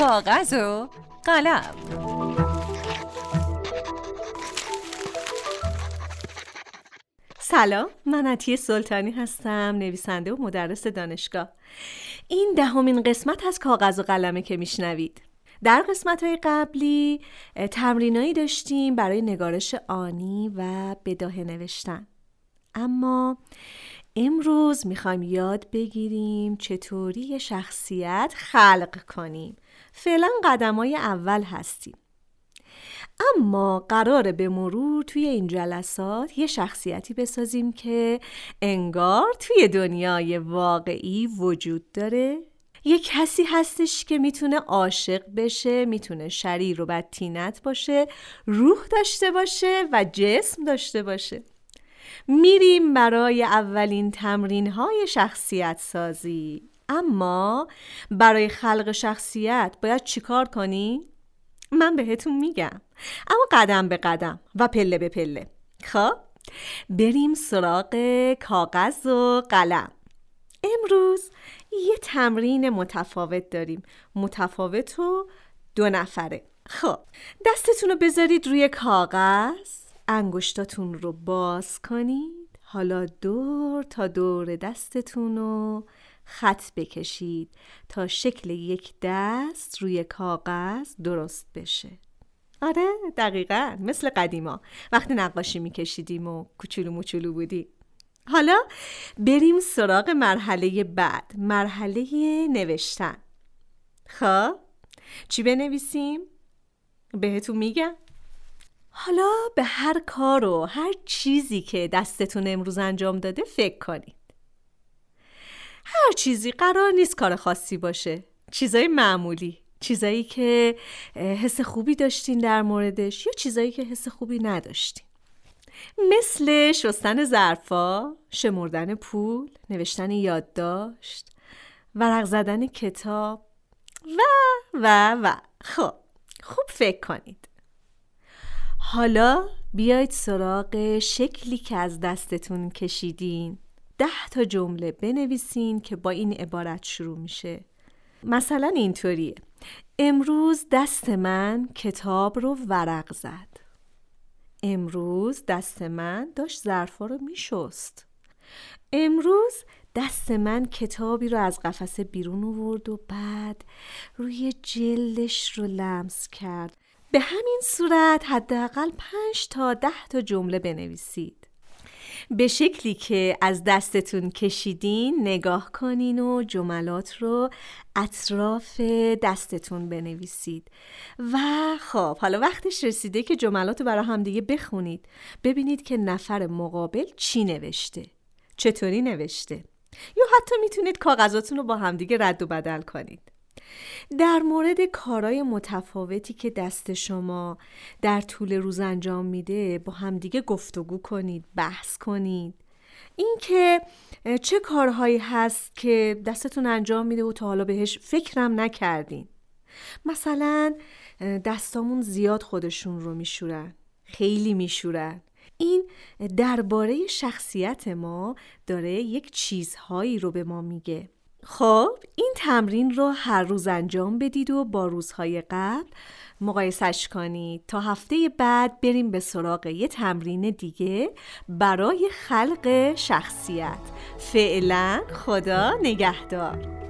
[0.00, 0.88] کاغذ و
[1.24, 1.74] قلم
[7.38, 11.48] سلام من عطیه سلطانی هستم نویسنده و مدرس دانشگاه.
[12.28, 15.22] این دهمین قسمت از کاغذ و قلمه که میشنوید.
[15.62, 17.20] در قسمت های قبلی
[17.70, 22.06] تمرینایی داشتیم برای نگارش آنی و بداهه نوشتن.
[22.74, 23.38] اما
[24.16, 29.56] امروز می‌خوایم یاد بگیریم چطوری شخصیت خلق کنیم.
[29.92, 31.94] فعلا قدم های اول هستیم.
[33.36, 38.20] اما قراره به مرور توی این جلسات یه شخصیتی بسازیم که
[38.62, 42.38] انگار توی دنیای واقعی وجود داره.
[42.84, 48.06] یه کسی هستش که می‌تونه عاشق بشه می‌تونه شریر و بدتینت باشه
[48.46, 51.42] روح داشته باشه و جسم داشته باشه.
[52.28, 57.68] میریم برای اولین تمرین های شخصیت سازی اما
[58.10, 61.00] برای خلق شخصیت باید چیکار کنی؟
[61.72, 62.80] من بهتون میگم.
[63.28, 65.46] اما قدم به قدم و پله به پله.
[65.84, 66.12] خب؟
[66.90, 67.94] بریم سراغ
[68.40, 69.90] کاغذ و قلم.
[70.64, 71.30] امروز
[71.72, 73.82] یه تمرین متفاوت داریم.
[74.14, 75.26] متفاوت و
[75.76, 76.42] دو نفره.
[76.66, 76.98] خب
[77.46, 79.79] دستتون رو بذارید روی کاغذ.
[80.12, 82.58] انگشتاتون رو باز کنید.
[82.62, 85.86] حالا دور تا دور دستتون رو
[86.24, 87.50] خط بکشید
[87.88, 91.90] تا شکل یک دست روی کاغذ درست بشه.
[92.62, 94.60] آره دقیقا مثل قدیما.
[94.92, 97.68] وقتی نقاشی میکشیدیم و کوچولو موچولو بودی.
[98.28, 98.58] حالا
[99.18, 102.04] بریم سراغ مرحله بعد مرحله
[102.52, 103.16] نوشتن.
[104.06, 104.58] خب
[105.28, 106.20] چی بنویسیم؟
[107.14, 107.94] بهتون میگم.
[108.90, 114.14] حالا به هر کار و هر چیزی که دستتون امروز انجام داده فکر کنید.
[115.84, 118.24] هر چیزی قرار نیست کار خاصی باشه.
[118.52, 119.58] چیزای معمولی.
[119.80, 120.76] چیزایی که
[121.14, 125.06] حس خوبی داشتین در موردش یا چیزایی که حس خوبی نداشتین.
[125.98, 131.30] مثل شستن ظرفا، شمردن پول، نوشتن یادداشت،
[131.94, 133.46] ورق زدن کتاب
[134.04, 134.20] و
[134.74, 135.36] و و.
[135.64, 135.94] خب
[136.42, 137.48] خوب فکر کنید.
[138.92, 143.58] حالا بیاید سراغ شکلی که از دستتون کشیدین.
[143.98, 147.64] ده تا جمله بنویسین که با این عبارت شروع میشه.
[148.22, 149.34] مثلا اینطوریه.
[149.98, 153.56] امروز دست من کتاب رو ورق زد.
[154.62, 158.06] امروز دست من داشت ظرفا رو میشست.
[158.92, 159.64] امروز
[159.94, 163.64] دست من کتابی رو از قفسه بیرون آورد و بعد
[164.16, 166.76] روی جلدش رو لمس کرد.
[167.12, 171.48] به همین صورت حداقل پنج تا ده تا جمله بنویسید.
[172.30, 177.50] به شکلی که از دستتون کشیدین نگاه کنین و جملات رو
[177.96, 178.80] اطراف
[179.22, 180.70] دستتون بنویسید.
[181.18, 181.38] و
[181.80, 185.08] خب حالا وقتش رسیده که جملات رو برای همدیگه بخونید.
[185.44, 188.06] ببینید که نفر مقابل چی نوشته.
[188.56, 189.64] چطوری نوشته؟
[190.16, 193.20] یا حتی می‌تونید کاغذاتون رو با همدیگه رد و بدل کنید.
[194.18, 197.58] در مورد کارهای متفاوتی که دست شما
[198.02, 202.54] در طول روز انجام میده با همدیگه گفتگو کنید بحث کنید.
[203.16, 203.80] اینکه
[204.42, 209.28] چه کارهایی هست که دستتون انجام میده و تا حالا بهش فکرم نکردین.
[210.04, 210.74] مثلا
[211.20, 213.74] دستامون زیاد خودشون رو میشورن
[214.04, 215.22] خیلی میشورن.
[215.58, 215.86] این
[216.36, 218.36] درباره شخصیت ما
[218.66, 221.08] داره یک چیزهایی رو به ما میگه.
[221.44, 225.88] خب این تمرین رو هر روز انجام بدید و با روزهای قبل
[226.40, 231.10] مقایسش کنید تا هفته بعد بریم به سراغ یه تمرین دیگه
[231.48, 233.78] برای خلق شخصیت.
[234.18, 236.80] فعلا خدا نگهدار.